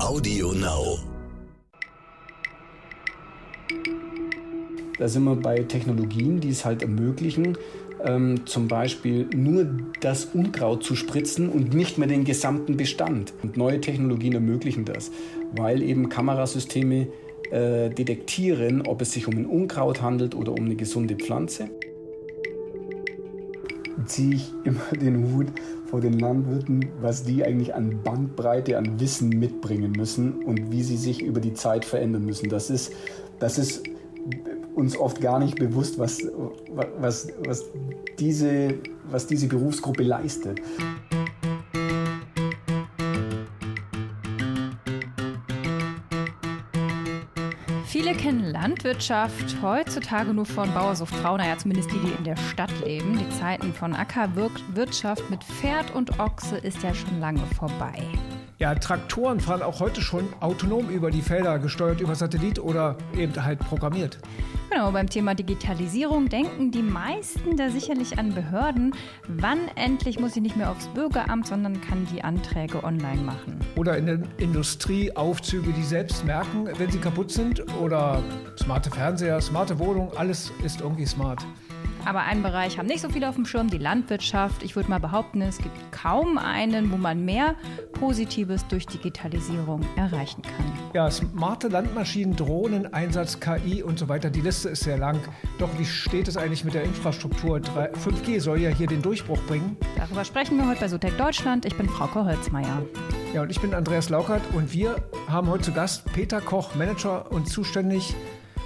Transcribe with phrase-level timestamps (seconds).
[0.00, 0.98] Audio Now.
[4.98, 7.56] Da sind wir bei Technologien, die es halt ermöglichen,
[8.04, 9.66] ähm, zum Beispiel nur
[10.00, 13.32] das Unkraut zu spritzen und nicht mehr den gesamten Bestand.
[13.42, 15.12] Und neue Technologien ermöglichen das,
[15.54, 17.06] weil eben Kamerasysteme
[17.52, 21.70] äh, detektieren, ob es sich um ein Unkraut handelt oder um eine gesunde Pflanze.
[24.06, 25.48] Ziehe ich immer den Hut
[25.86, 30.96] vor den Landwirten, was die eigentlich an Bandbreite, an Wissen mitbringen müssen und wie sie
[30.96, 32.48] sich über die Zeit verändern müssen.
[32.48, 32.92] Das ist,
[33.38, 33.82] das ist
[34.74, 36.20] uns oft gar nicht bewusst, was,
[36.98, 37.64] was, was,
[38.18, 38.74] diese,
[39.10, 40.60] was diese Berufsgruppe leistet.
[48.74, 53.16] Landwirtschaft heutzutage nur von Bauersucht Frau, naja, zumindest die, die in der Stadt leben.
[53.16, 58.02] Die Zeiten von Ackerwirtschaft mit Pferd und Ochse ist ja schon lange vorbei.
[58.58, 63.32] Ja, Traktoren fahren auch heute schon autonom über die Felder, gesteuert über Satellit oder eben
[63.44, 64.18] halt programmiert.
[64.70, 68.94] Genau, beim Thema Digitalisierung denken die meisten da sicherlich an Behörden.
[69.26, 73.58] Wann endlich muss ich nicht mehr aufs Bürgeramt, sondern kann die Anträge online machen?
[73.76, 77.64] Oder in der Industrie Aufzüge, die selbst merken, wenn sie kaputt sind.
[77.80, 78.22] Oder
[78.56, 81.44] smarte Fernseher, smarte Wohnung, alles ist irgendwie smart.
[82.04, 84.62] Aber einen Bereich haben nicht so viele auf dem Schirm, die Landwirtschaft.
[84.62, 87.54] Ich würde mal behaupten, es gibt kaum einen, wo man mehr
[87.92, 90.72] Positives durch Digitalisierung erreichen kann.
[90.92, 94.30] Ja, smarte Landmaschinen, Drohnen, Einsatz, KI und so weiter.
[94.30, 95.18] Die Liste ist sehr lang.
[95.58, 97.58] Doch wie steht es eigentlich mit der Infrastruktur?
[97.58, 99.76] 5G soll ja hier den Durchbruch bringen.
[99.96, 101.64] Darüber sprechen wir heute bei Sotec Deutschland.
[101.64, 102.82] Ich bin Frauke Holzmeier.
[103.32, 107.32] Ja, und ich bin Andreas Laukert und wir haben heute zu Gast Peter Koch, Manager
[107.32, 108.14] und zuständig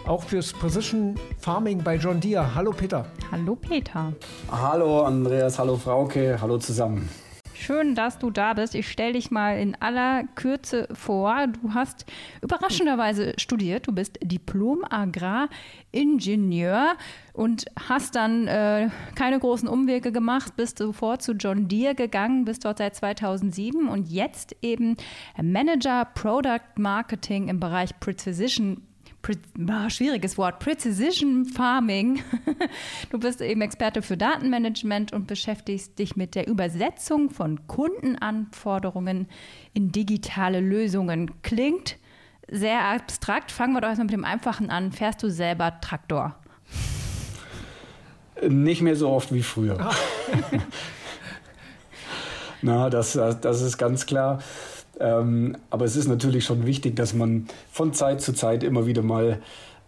[0.09, 2.55] auch fürs Precision Farming bei John Deere.
[2.55, 3.05] Hallo Peter.
[3.31, 4.15] Hallo Peter.
[4.51, 7.07] Hallo Andreas, hallo Frauke, hallo zusammen.
[7.53, 8.77] Schön, dass du da bist.
[8.77, 11.49] Ich stelle dich mal in aller Kürze vor.
[11.49, 12.07] Du hast
[12.41, 13.89] überraschenderweise studiert.
[13.89, 16.95] Du bist Diplom-Agraringenieur
[17.33, 22.65] und hast dann äh, keine großen Umwege gemacht, bist sofort zu John Deere gegangen, bist
[22.65, 24.97] dort seit 2007 und jetzt eben
[25.43, 28.88] Manager Product Marketing im Bereich Precision Pre
[29.89, 32.23] schwieriges Wort, Precision Farming.
[33.11, 39.29] Du bist eben Experte für Datenmanagement und beschäftigst dich mit der Übersetzung von Kundenanforderungen
[39.73, 41.31] in digitale Lösungen.
[41.43, 41.97] Klingt
[42.51, 43.51] sehr abstrakt.
[43.51, 44.93] Fangen wir doch erstmal mit dem Einfachen an.
[44.93, 46.37] Fährst du selber Traktor?
[48.47, 49.79] Nicht mehr so oft wie früher.
[52.63, 54.41] Na, das, das ist ganz klar.
[55.01, 59.03] Ähm, aber es ist natürlich schon wichtig, dass man von Zeit zu Zeit immer wieder
[59.03, 59.39] mal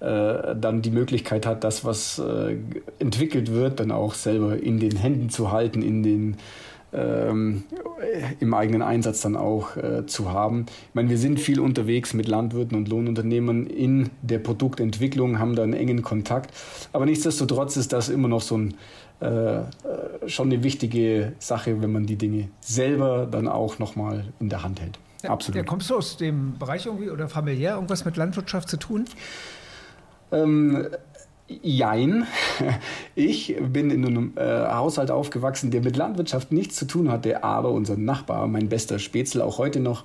[0.00, 2.56] äh, dann die Möglichkeit hat, das, was äh,
[2.98, 6.36] entwickelt wird, dann auch selber in den Händen zu halten, in den
[6.92, 7.64] ähm,
[8.40, 10.66] im eigenen Einsatz dann auch äh, zu haben.
[10.88, 15.62] Ich meine, wir sind viel unterwegs mit Landwirten und Lohnunternehmern in der Produktentwicklung, haben da
[15.62, 16.52] einen engen Kontakt.
[16.92, 18.74] Aber nichtsdestotrotz ist das immer noch so ein
[19.20, 19.64] äh, äh
[20.26, 24.80] schon eine wichtige Sache, wenn man die Dinge selber dann auch nochmal in der Hand
[24.80, 24.98] hält.
[25.22, 25.56] Ja, Absolut.
[25.56, 29.04] Ja, kommst du aus dem Bereich irgendwie oder familiär irgendwas mit Landwirtschaft zu tun?
[30.32, 30.86] Ähm,
[31.62, 32.26] Jein.
[33.16, 37.70] Ich bin in einem äh, Haushalt aufgewachsen, der mit Landwirtschaft nichts zu tun hatte, aber
[37.70, 40.04] unser Nachbar, mein bester Spätzle, auch heute noch,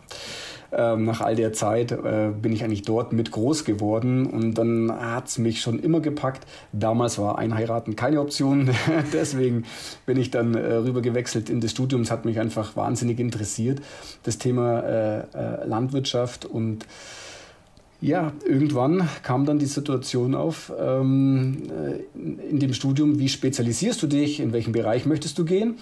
[0.75, 4.91] ähm, nach all der Zeit äh, bin ich eigentlich dort mit groß geworden und dann
[4.91, 6.46] hat es mich schon immer gepackt.
[6.72, 8.69] Damals war Einheiraten keine Option,
[9.14, 9.64] deswegen
[10.06, 12.02] bin ich dann äh, rüber gewechselt in das Studium.
[12.02, 13.81] Es hat mich einfach wahnsinnig interessiert,
[14.24, 16.85] das Thema äh, äh Landwirtschaft und
[18.02, 24.08] ja, irgendwann kam dann die Situation auf ähm, äh, in dem Studium, wie spezialisierst du
[24.08, 25.75] dich, in welchem Bereich möchtest du gehen?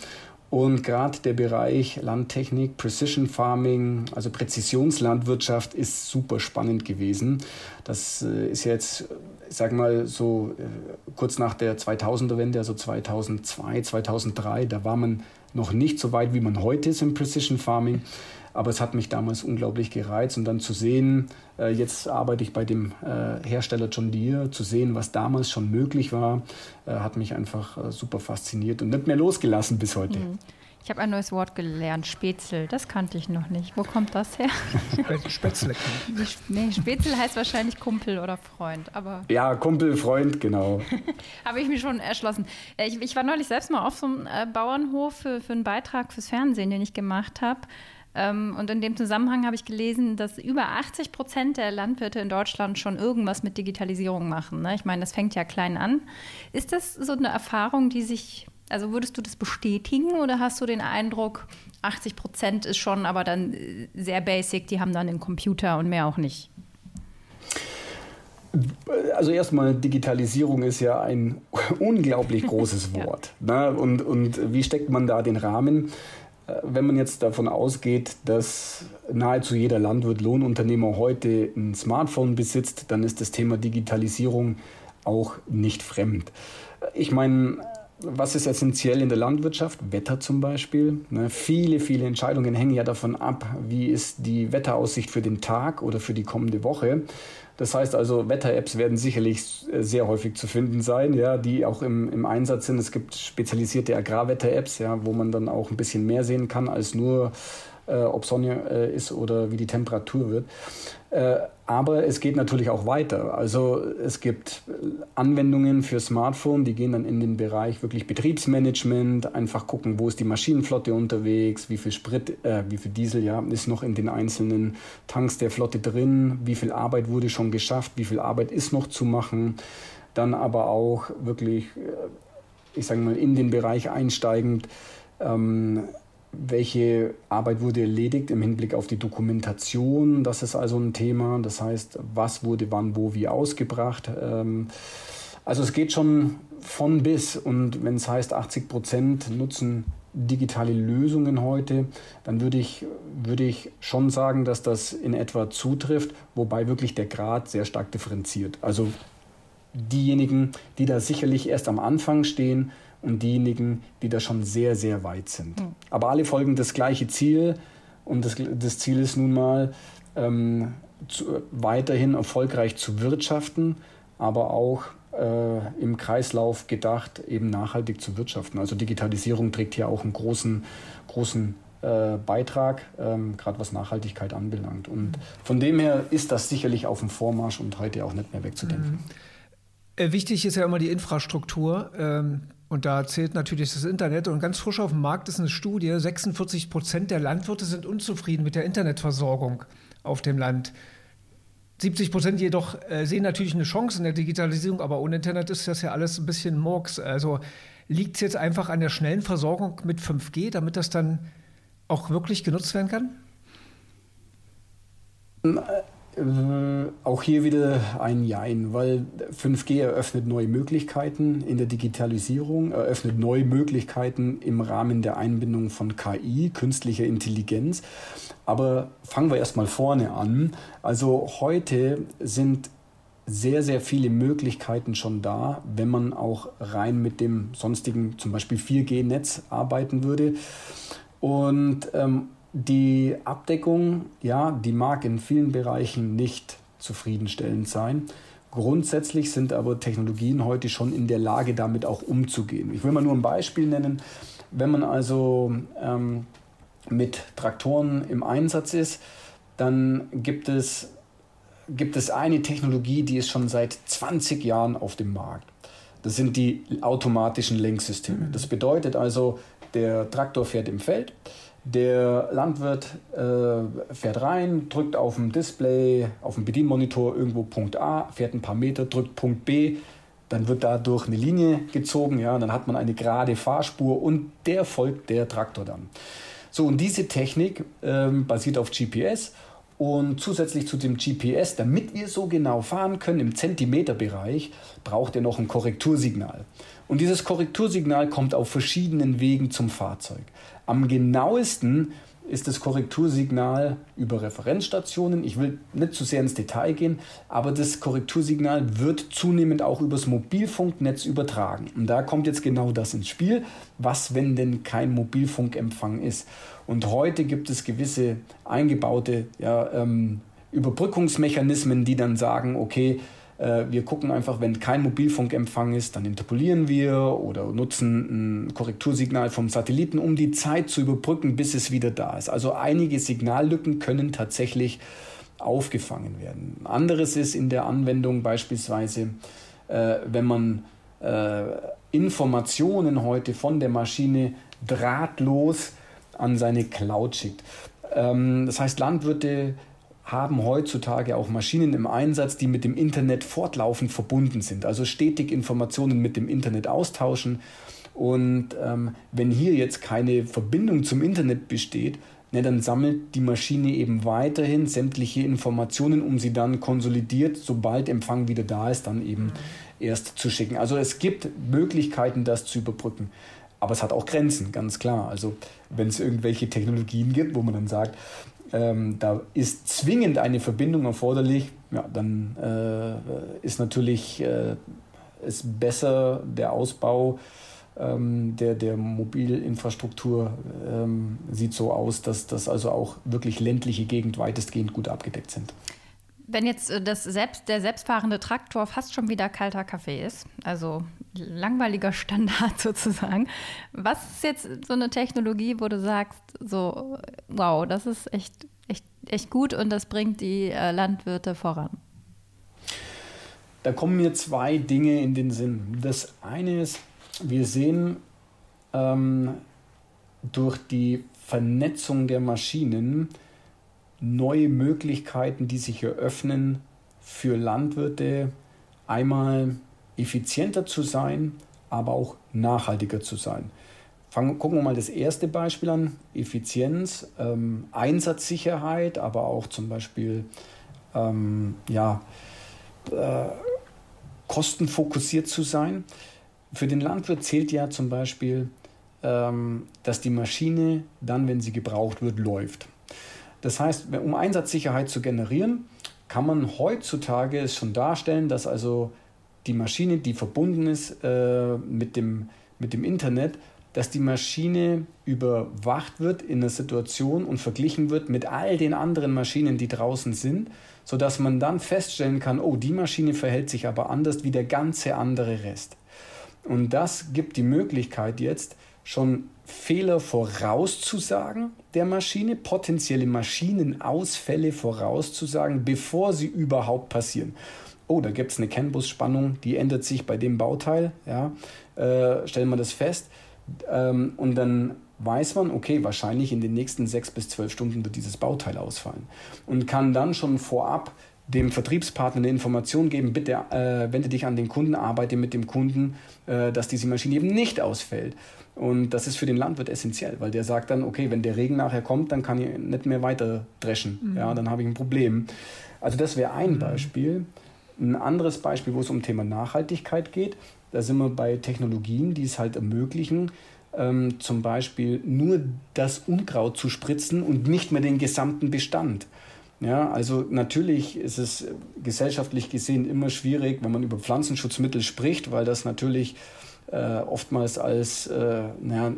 [0.53, 7.39] Und gerade der Bereich Landtechnik, Precision Farming, also Präzisionslandwirtschaft ist super spannend gewesen.
[7.83, 9.05] Das äh, ist jetzt,
[9.49, 10.65] ich sag mal, so äh,
[11.15, 15.23] kurz nach der 2000er-Wende, also 2002, 2003, da war man
[15.55, 18.03] noch nicht so weit, wie man heute ist im Precision Farming.
[18.53, 21.27] Aber es hat mich damals unglaublich gereizt und dann zu sehen,
[21.57, 25.71] äh, jetzt arbeite ich bei dem äh, Hersteller John Deere, zu sehen, was damals schon
[25.71, 26.43] möglich war,
[26.85, 30.19] äh, hat mich einfach äh, super fasziniert und nicht mehr losgelassen bis heute.
[30.19, 30.39] Mhm.
[30.83, 32.67] Ich habe ein neues Wort gelernt, Spätzle.
[32.67, 33.77] Das kannte ich noch nicht.
[33.77, 34.49] Wo kommt das her?
[35.29, 35.75] Spätzle.
[36.49, 38.93] Nee, Spätzle heißt wahrscheinlich Kumpel oder Freund.
[38.93, 40.81] Aber ja, Kumpel, Freund, genau.
[41.45, 42.45] habe ich mir schon erschlossen.
[42.75, 46.11] Äh, ich, ich, war neulich selbst mal auf so einem Bauernhof für, für einen Beitrag
[46.11, 47.61] fürs Fernsehen, den ich gemacht habe.
[48.15, 52.29] Ähm, und in dem Zusammenhang habe ich gelesen, dass über 80 Prozent der Landwirte in
[52.29, 54.61] Deutschland schon irgendwas mit Digitalisierung machen.
[54.61, 54.75] Ne?
[54.75, 56.01] Ich meine, das fängt ja klein an.
[56.51, 60.65] Ist das so eine Erfahrung, die sich Also würdest du das bestätigen oder hast du
[60.65, 61.47] den Eindruck,
[61.81, 65.89] 80 Prozent ist schon aber dann äh, sehr basic, die haben dann den Computer und
[65.89, 66.49] mehr auch nicht?
[69.15, 71.41] Also erstmal, Digitalisierung ist ja ein
[71.79, 73.33] unglaublich großes Wort.
[73.45, 73.71] ja.
[73.71, 73.77] ne?
[73.77, 75.91] und, und wie steckt man da den Rahmen?
[76.63, 83.03] Wenn man jetzt davon ausgeht, dass nahezu jeder Landwirt, Lohnunternehmer heute ein Smartphone besitzt, dann
[83.03, 84.57] ist das Thema Digitalisierung
[85.05, 86.31] auch nicht fremd.
[86.93, 87.59] Ich meine,
[88.05, 89.79] was ist essentiell in der Landwirtschaft?
[89.91, 91.05] Wetter zum Beispiel.
[91.09, 95.81] Ne, viele, viele Entscheidungen hängen ja davon ab, wie ist die Wetteraussicht für den Tag
[95.81, 97.03] oder für die kommende Woche.
[97.57, 101.81] Das heißt also, Wetter-Apps werden sicherlich äh, sehr häufig zu finden sein, ja, die auch
[101.83, 102.79] im, im Einsatz sind.
[102.79, 106.95] Es gibt spezialisierte Agrarwetter-Apps, ja, wo man dann auch ein bisschen mehr sehen kann als
[106.95, 107.31] nur
[107.87, 110.45] äh, ob Sonne äh, ist oder wie die Temperatur wird.
[111.09, 113.37] Äh, aber es geht natürlich auch weiter.
[113.37, 114.63] Also es gibt
[115.15, 120.19] Anwendungen für Smartphone, die gehen dann in den Bereich wirklich Betriebsmanagement, einfach gucken, wo ist
[120.19, 124.09] die Maschinenflotte unterwegs, wie viel Sprit, äh, wie viel Diesel ja, ist noch in den
[124.09, 124.75] einzelnen
[125.07, 128.87] Tanks der Flotte drin, wie viel Arbeit wurde schon geschafft, wie viel Arbeit ist noch
[128.87, 129.55] zu machen.
[130.15, 131.91] Dann aber auch wirklich, äh,
[132.75, 134.67] ich sage mal, in den Bereich einsteigend.
[135.21, 135.83] Ähm,
[136.33, 140.23] welche Arbeit wurde erledigt im Hinblick auf die Dokumentation?
[140.23, 141.39] Das ist also ein Thema.
[141.39, 144.09] Das heißt, was wurde wann, wo, wie ausgebracht?
[144.21, 144.67] Ähm,
[145.45, 147.37] also es geht schon von bis.
[147.37, 151.85] Und wenn es heißt, 80 Prozent nutzen digitale Lösungen heute,
[152.23, 152.85] dann würde ich,
[153.23, 157.91] würde ich schon sagen, dass das in etwa zutrifft, wobei wirklich der Grad sehr stark
[157.91, 158.59] differenziert.
[158.61, 158.89] Also
[159.73, 162.71] diejenigen, die da sicherlich erst am Anfang stehen,
[163.03, 165.59] und diejenigen, die da schon sehr, sehr weit sind.
[165.59, 165.75] Mhm.
[165.89, 167.55] Aber alle folgen das gleiche Ziel
[168.05, 169.73] und das, das Ziel ist nun mal,
[170.15, 170.73] ähm,
[171.07, 173.75] zu, weiterhin erfolgreich zu wirtschaften,
[174.17, 178.59] aber auch äh, im Kreislauf gedacht, eben nachhaltig zu wirtschaften.
[178.59, 180.63] Also Digitalisierung trägt hier auch einen großen,
[181.07, 184.87] großen äh, Beitrag, ähm, gerade was Nachhaltigkeit anbelangt.
[184.87, 185.21] Und mhm.
[185.43, 188.91] von dem her ist das sicherlich auf dem Vormarsch und heute auch nicht mehr wegzudenken.
[189.97, 190.11] Mhm.
[190.11, 191.91] Wichtig ist ja immer die Infrastruktur.
[192.73, 194.27] Ähm, und da zählt natürlich das Internet.
[194.27, 198.43] Und ganz frisch auf dem Markt ist eine Studie, 46 Prozent der Landwirte sind unzufrieden
[198.43, 199.63] mit der Internetversorgung
[200.03, 200.73] auf dem Land.
[201.81, 205.67] 70 Prozent jedoch äh, sehen natürlich eine Chance in der Digitalisierung, aber ohne Internet ist
[205.67, 206.99] das ja alles ein bisschen Murks.
[206.99, 207.39] Also
[207.87, 211.19] liegt es jetzt einfach an der schnellen Versorgung mit 5G, damit das dann
[211.87, 213.09] auch wirklich genutzt werden kann?
[216.15, 223.17] Äh, auch hier wieder ein Jein, weil 5G eröffnet neue Möglichkeiten in der Digitalisierung, eröffnet
[223.17, 227.81] neue Möglichkeiten im Rahmen der Einbindung von KI, künstlicher Intelligenz.
[228.45, 230.55] Aber fangen wir erstmal vorne an.
[230.83, 232.69] Also heute sind
[233.25, 238.57] sehr, sehr viele Möglichkeiten schon da, wenn man auch rein mit dem sonstigen, zum Beispiel
[238.57, 240.33] 4G-Netz arbeiten würde.
[241.21, 248.03] Und ähm, die Abdeckung, ja, die mag in vielen Bereichen nicht zufriedenstellend sein.
[248.51, 252.71] Grundsätzlich sind aber Technologien heute schon in der Lage, damit auch umzugehen.
[252.71, 254.01] Ich will mal nur ein Beispiel nennen.
[254.51, 256.27] Wenn man also ähm,
[256.89, 259.01] mit Traktoren im Einsatz ist,
[259.57, 260.91] dann gibt es,
[261.67, 265.47] gibt es eine Technologie, die ist schon seit 20 Jahren auf dem Markt.
[266.03, 268.29] Das sind die automatischen Lenksysteme.
[268.31, 269.39] Das bedeutet also,
[269.73, 271.13] der Traktor fährt im Feld,
[271.65, 278.09] der Landwirt äh, fährt rein, drückt auf dem Display, auf dem Bedienmonitor irgendwo Punkt A,
[278.11, 279.77] fährt ein paar Meter, drückt Punkt B,
[280.29, 284.65] dann wird dadurch eine Linie gezogen, ja, dann hat man eine gerade Fahrspur und der
[284.65, 285.89] folgt der Traktor dann.
[286.51, 289.33] So, und diese Technik ähm, basiert auf GPS
[289.77, 294.51] und zusätzlich zu dem GPS, damit wir so genau fahren können im Zentimeterbereich,
[294.83, 296.45] braucht er noch ein Korrektursignal.
[296.87, 300.23] Und dieses Korrektursignal kommt auf verschiedenen Wegen zum Fahrzeug.
[300.65, 301.93] Am genauesten
[302.27, 305.23] ist das Korrektursignal über Referenzstationen.
[305.23, 310.07] Ich will nicht zu sehr ins Detail gehen, aber das Korrektursignal wird zunehmend auch übers
[310.07, 311.67] Mobilfunknetz übertragen.
[311.75, 313.43] Und da kommt jetzt genau das ins Spiel.
[313.77, 316.27] Was, wenn denn kein Mobilfunkempfang ist?
[316.65, 320.21] Und heute gibt es gewisse eingebaute ja, ähm,
[320.53, 323.01] Überbrückungsmechanismen, die dann sagen, okay,
[323.45, 329.49] wir gucken einfach, wenn kein Mobilfunkempfang ist, dann interpolieren wir oder nutzen ein Korrektursignal vom
[329.49, 332.29] Satelliten, um die Zeit zu überbrücken, bis es wieder da ist.
[332.29, 334.79] Also einige Signallücken können tatsächlich
[335.39, 336.61] aufgefangen werden.
[336.63, 339.09] Anderes ist in der Anwendung beispielsweise,
[339.67, 340.65] äh, wenn man
[341.01, 341.43] äh,
[341.91, 344.33] Informationen heute von der Maschine
[344.65, 345.73] drahtlos
[346.17, 347.43] an seine Cloud schickt.
[347.93, 349.55] Ähm, das heißt, Landwirte
[350.03, 355.31] haben heutzutage auch Maschinen im Einsatz, die mit dem Internet fortlaufend verbunden sind, also stetig
[355.31, 357.39] Informationen mit dem Internet austauschen.
[357.93, 361.99] Und ähm, wenn hier jetzt keine Verbindung zum Internet besteht,
[362.31, 368.27] ne, dann sammelt die Maschine eben weiterhin sämtliche Informationen, um sie dann konsolidiert, sobald Empfang
[368.27, 369.31] wieder da ist, dann eben mhm.
[369.79, 370.57] erst zu schicken.
[370.57, 373.09] Also es gibt Möglichkeiten, das zu überbrücken.
[373.59, 375.07] Aber es hat auch Grenzen, ganz klar.
[375.07, 375.37] Also
[375.69, 377.97] wenn es irgendwelche Technologien gibt, wo man dann sagt,
[378.53, 384.55] ähm, da ist zwingend eine Verbindung erforderlich, ja, dann äh, ist natürlich äh,
[385.25, 387.19] ist besser der Ausbau
[387.77, 390.31] ähm, der, der Mobilinfrastruktur
[390.67, 395.53] ähm, sieht so aus, dass das also auch wirklich ländliche Gegend weitestgehend gut abgedeckt sind.
[396.33, 400.83] Wenn jetzt äh, das selbst, der selbstfahrende Traktor fast schon wieder kalter Kaffee ist, also
[401.13, 403.27] langweiliger Standard sozusagen,
[403.71, 406.97] was ist jetzt so eine Technologie, wo du sagst, so,
[407.27, 411.69] wow, das ist echt, echt, echt gut und das bringt die äh, Landwirte voran?
[413.61, 415.77] Da kommen mir zwei Dinge in den Sinn.
[415.81, 416.79] Das eine ist,
[417.21, 417.97] wir sehen
[418.73, 419.35] ähm,
[420.23, 423.09] durch die Vernetzung der Maschinen
[424.03, 426.61] neue Möglichkeiten, die sich eröffnen
[426.99, 428.31] für Landwirte,
[428.85, 429.55] einmal
[429.95, 431.33] effizienter zu sein,
[431.69, 433.49] aber auch nachhaltiger zu sein.
[434.09, 440.25] Fangen, gucken wir mal das erste Beispiel an, Effizienz, ähm, Einsatzsicherheit, aber auch zum Beispiel
[440.93, 442.01] ähm, ja,
[442.91, 443.29] äh,
[444.27, 445.85] kostenfokussiert zu sein.
[446.53, 448.49] Für den Landwirt zählt ja zum Beispiel,
[449.01, 452.67] ähm, dass die Maschine dann, wenn sie gebraucht wird, läuft.
[453.43, 455.65] Das heißt, um Einsatzsicherheit zu generieren,
[456.07, 458.93] kann man heutzutage es schon darstellen, dass also
[459.47, 463.37] die Maschine, die verbunden ist äh, mit, dem, mit dem Internet,
[463.73, 469.11] dass die Maschine überwacht wird in einer Situation und verglichen wird mit all den anderen
[469.11, 470.49] Maschinen, die draußen sind,
[470.85, 474.95] sodass man dann feststellen kann, oh, die Maschine verhält sich aber anders wie der ganze
[474.95, 475.75] andere Rest.
[476.45, 486.13] Und das gibt die Möglichkeit jetzt schon Fehler vorauszusagen der Maschine, potenzielle Maschinenausfälle vorauszusagen, bevor
[486.13, 487.35] sie überhaupt passieren.
[487.87, 490.91] Oh, da gibt es eine CAN-Bus-Spannung, die ändert sich bei dem Bauteil.
[491.05, 491.31] Ja,
[491.75, 493.07] äh, stellen wir das fest.
[493.69, 497.95] Ähm, und dann weiß man, okay, wahrscheinlich in den nächsten sechs bis zwölf Stunden wird
[497.95, 499.07] dieses Bauteil ausfallen.
[499.45, 500.91] Und kann dann schon vorab
[501.27, 505.47] dem Vertriebspartner eine Information geben, bitte äh, wende dich an den Kunden, arbeite mit dem
[505.47, 505.95] Kunden,
[506.27, 508.15] äh, dass diese Maschine eben nicht ausfällt.
[508.55, 511.55] Und das ist für den Landwirt essentiell, weil der sagt dann, okay, wenn der Regen
[511.55, 513.99] nachher kommt, dann kann ich nicht mehr weiter dreschen.
[514.01, 514.17] Mhm.
[514.17, 515.25] Ja, dann habe ich ein Problem.
[515.81, 516.59] Also das wäre ein mhm.
[516.59, 517.25] Beispiel.
[517.79, 520.37] Ein anderes Beispiel, wo es um Thema Nachhaltigkeit geht,
[520.71, 523.31] da sind wir bei Technologien, die es halt ermöglichen,
[523.75, 525.41] ähm, zum Beispiel nur
[525.73, 529.07] das Unkraut zu spritzen und nicht mehr den gesamten Bestand.
[529.63, 531.47] Ja, also natürlich ist es
[531.81, 536.15] gesellschaftlich gesehen immer schwierig, wenn man über Pflanzenschutzmittel spricht, weil das natürlich
[536.71, 538.93] äh, oftmals als, äh, naja,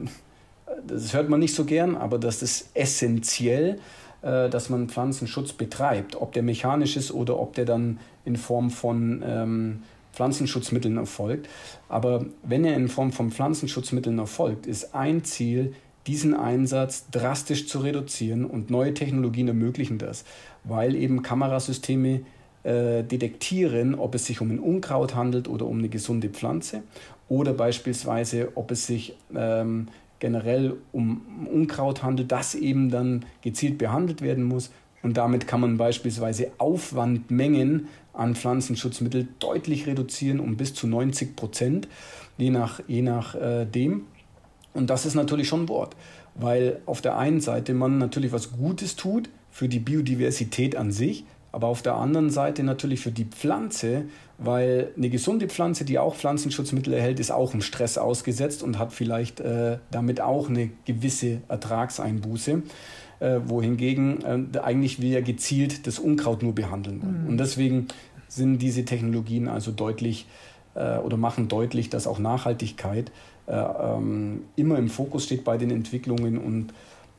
[0.88, 3.79] das hört man nicht so gern, aber das ist essentiell,
[4.24, 8.72] äh, dass man Pflanzenschutz betreibt, ob der mechanisch ist oder ob der dann in Form
[8.72, 11.48] von ähm, Pflanzenschutzmitteln erfolgt.
[11.89, 15.75] Aber wenn er in Form von Pflanzenschutzmitteln erfolgt, ist ein Ziel,
[16.07, 20.24] diesen Einsatz drastisch zu reduzieren und neue Technologien ermöglichen das,
[20.63, 22.21] weil eben Kamerasysteme
[22.63, 26.83] äh, detektieren, ob es sich um ein Unkraut handelt oder um eine gesunde Pflanze
[27.29, 29.88] oder beispielsweise, ob es sich ähm,
[30.19, 31.21] generell um
[31.51, 34.71] Unkraut handelt, das eben dann gezielt behandelt werden muss.
[35.03, 41.88] Und damit kann man beispielsweise Aufwandmengen an Pflanzenschutzmittel deutlich reduzieren um bis zu 90 Prozent,
[42.38, 44.05] je nach, je nach äh, dem.
[44.75, 45.96] Und das ist natürlich schon ein Wort,
[46.36, 51.24] weil auf der einen Seite man natürlich was Gutes tut für die Biodiversität an sich,
[51.51, 54.03] aber auf der anderen Seite natürlich für die Pflanze,
[54.38, 58.91] weil eine gesunde Pflanze, die auch Pflanzenschutzmittel erhält, ist auch im Stress ausgesetzt und hat
[58.91, 62.63] vielleicht äh, damit auch eine gewisse Ertragseinbuße.
[63.22, 67.24] Äh, wohingegen äh, eigentlich wir gezielt das Unkraut nur behandeln wollen.
[67.24, 67.29] Mhm.
[67.29, 67.88] Und deswegen
[68.27, 70.27] sind diese Technologien also deutlich
[70.74, 73.13] äh, oder machen deutlich, dass auch Nachhaltigkeit
[73.47, 76.73] immer im Fokus steht bei den Entwicklungen und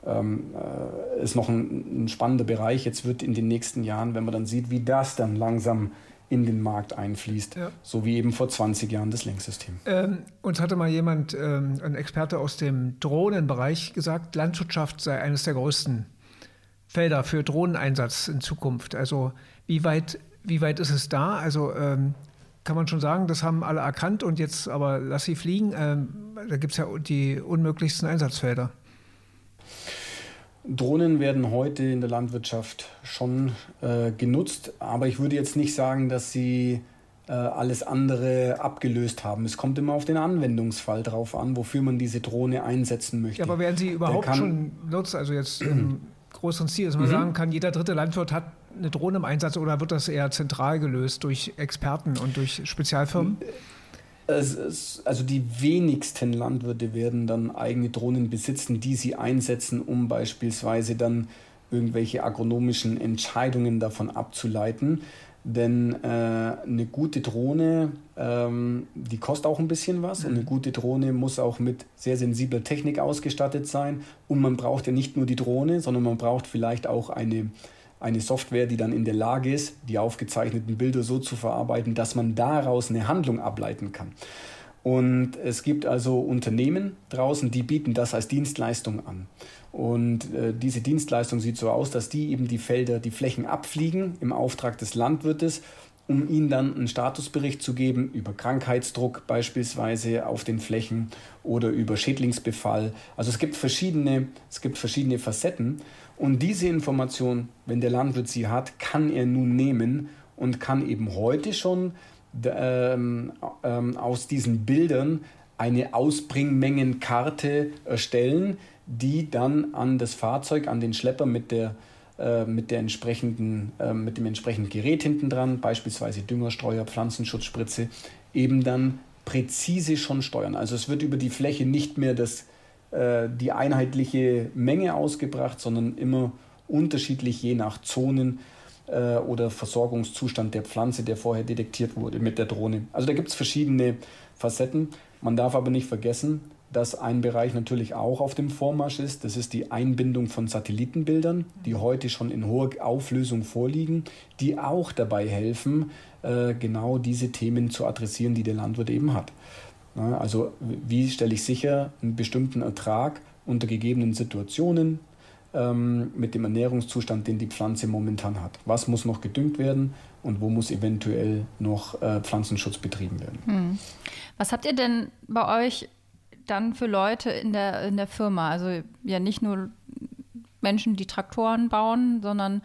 [0.06, 2.85] ähm, äh, ist noch ein, ein, spannender Bereich.
[2.85, 5.92] Jetzt wird in den nächsten Jahren, wenn man dann sieht, wie das dann langsam
[6.28, 7.71] in den Markt einfließt, ja.
[7.83, 9.76] so wie eben vor 20 Jahren das Lenksystem.
[9.87, 15.45] Ähm, uns hatte mal jemand, ähm, ein Experte aus dem Drohnenbereich, gesagt, Landwirtschaft sei eines
[15.45, 16.06] der größten
[16.88, 18.95] Felder für Drohneneinsatz in Zukunft.
[18.95, 19.33] Also
[19.66, 21.37] wie weit, wie weit ist es da?
[21.37, 22.14] Also ähm,
[22.66, 25.73] kann man schon sagen, das haben alle erkannt und jetzt aber lass sie fliegen.
[25.75, 26.08] Ähm,
[26.49, 28.70] da gibt es ja die unmöglichsten Einsatzfelder.
[30.68, 36.08] Drohnen werden heute in der Landwirtschaft schon äh, genutzt, aber ich würde jetzt nicht sagen,
[36.08, 36.82] dass sie
[37.28, 39.44] äh, alles andere abgelöst haben.
[39.44, 43.38] Es kommt immer auf den Anwendungsfall drauf an, wofür man diese Drohne einsetzen möchte.
[43.38, 46.00] Ja, aber werden Sie überhaupt schon nutzen, also jetzt im
[46.32, 47.11] größeren Stil, dass man mhm.
[47.11, 48.44] sagen kann, jeder dritte Landwirt hat
[48.76, 53.38] eine Drohne im Einsatz oder wird das eher zentral gelöst durch Experten und durch Spezialfirmen?
[54.28, 61.28] also die wenigsten Landwirte werden dann eigene Drohnen besitzen, die sie einsetzen, um beispielsweise dann
[61.71, 65.02] irgendwelche agronomischen Entscheidungen davon abzuleiten.
[65.49, 70.47] Denn äh, eine gute Drohne, ähm, die kostet auch ein bisschen was und eine mhm.
[70.47, 74.00] gute Drohne muss auch mit sehr sensibler Technik ausgestattet sein.
[74.26, 77.49] Und man braucht ja nicht nur die Drohne, sondern man braucht vielleicht auch eine,
[78.00, 82.15] eine Software, die dann in der Lage ist, die aufgezeichneten Bilder so zu verarbeiten, dass
[82.15, 84.12] man daraus eine Handlung ableiten kann.
[84.83, 89.26] Und es gibt also Unternehmen draußen, die bieten das als Dienstleistung an.
[89.73, 94.15] Und äh, diese Dienstleistung sieht so aus, dass die eben die Felder, die Flächen abfliegen
[94.21, 95.62] im Auftrag des Landwirtes,
[96.09, 101.09] um ihnen dann einen Statusbericht zu geben über Krankheitsdruck beispielsweise auf den Flächen
[101.43, 102.95] oder über Schädlingsbefall.
[103.17, 105.83] Also es gibt verschiedene, es gibt verschiedene Facetten.
[106.16, 111.14] Und diese Information, wenn der Landwirt sie hat, kann er nun nehmen und kann eben
[111.14, 111.92] heute schon
[112.44, 113.32] ähm,
[113.62, 115.20] ähm, aus diesen Bildern
[115.58, 121.75] eine Ausbringmengenkarte erstellen, die dann an das Fahrzeug, an den Schlepper mit der
[122.18, 127.90] äh, mit, der entsprechenden, äh, mit dem entsprechenden Gerät hinten dran, beispielsweise Düngerstreuer, Pflanzenschutzspritze,
[128.32, 130.54] eben dann präzise schon steuern.
[130.54, 132.46] Also es wird über die Fläche nicht mehr das,
[132.97, 136.33] äh, die einheitliche Menge ausgebracht, sondern immer
[136.67, 138.41] unterschiedlich je nach Zonen
[138.87, 142.87] äh, oder Versorgungszustand der Pflanze, der vorher detektiert wurde mit der Drohne.
[142.93, 143.97] Also da gibt es verschiedene
[144.35, 144.88] Facetten.
[145.21, 146.41] Man darf aber nicht vergessen,
[146.73, 149.25] dass ein Bereich natürlich auch auf dem Vormarsch ist.
[149.25, 154.05] Das ist die Einbindung von Satellitenbildern, die heute schon in hoher Auflösung vorliegen,
[154.41, 155.91] die auch dabei helfen,
[156.23, 159.33] äh, genau diese Themen zu adressieren, die der Landwirt eben hat.
[159.97, 165.00] Also wie stelle ich sicher einen bestimmten Ertrag unter gegebenen Situationen
[165.55, 168.59] ähm, mit dem Ernährungszustand, den die Pflanze momentan hat.
[168.67, 173.38] Was muss noch gedüngt werden und wo muss eventuell noch äh, Pflanzenschutz betrieben werden.
[173.47, 173.79] Hm.
[174.37, 175.88] Was habt ihr denn bei euch
[176.47, 178.51] dann für Leute in der, in der Firma?
[178.51, 179.70] Also ja nicht nur
[180.61, 182.61] Menschen, die Traktoren bauen, sondern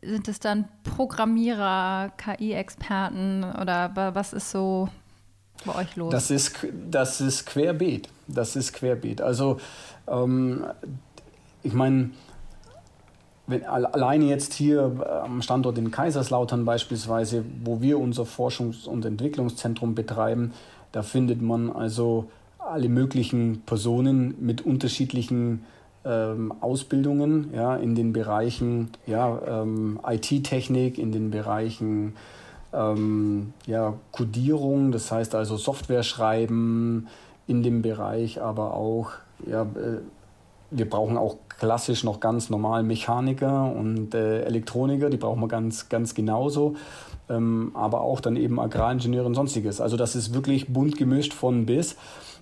[0.00, 4.88] sind es dann Programmierer, KI-Experten oder was ist so
[5.64, 6.10] bei euch los?
[6.12, 6.56] Das ist,
[6.90, 8.08] das ist querbeet.
[8.26, 9.20] Das ist querbeet.
[9.20, 9.58] Also
[10.06, 10.64] ähm,
[11.62, 12.10] ich meine,
[13.46, 19.94] wenn, alleine jetzt hier am Standort in Kaiserslautern beispielsweise, wo wir unser Forschungs- und Entwicklungszentrum
[19.94, 20.52] betreiben,
[20.92, 25.64] da findet man also alle möglichen Personen mit unterschiedlichen
[26.04, 32.14] ähm, Ausbildungen ja, in den Bereichen ja, ähm, IT-Technik, in den Bereichen
[32.74, 37.08] ähm, ja, Codierung, das heißt also Software schreiben,
[37.46, 39.10] in dem Bereich aber auch,
[39.46, 40.00] ja, äh,
[40.70, 45.88] wir brauchen auch klassisch noch ganz normal Mechaniker und äh, Elektroniker, die brauchen wir ganz,
[45.88, 46.74] ganz genauso.
[47.28, 49.80] Ähm, aber auch dann eben Agraringenieure und sonstiges.
[49.80, 51.96] Also das ist wirklich bunt gemischt von bis.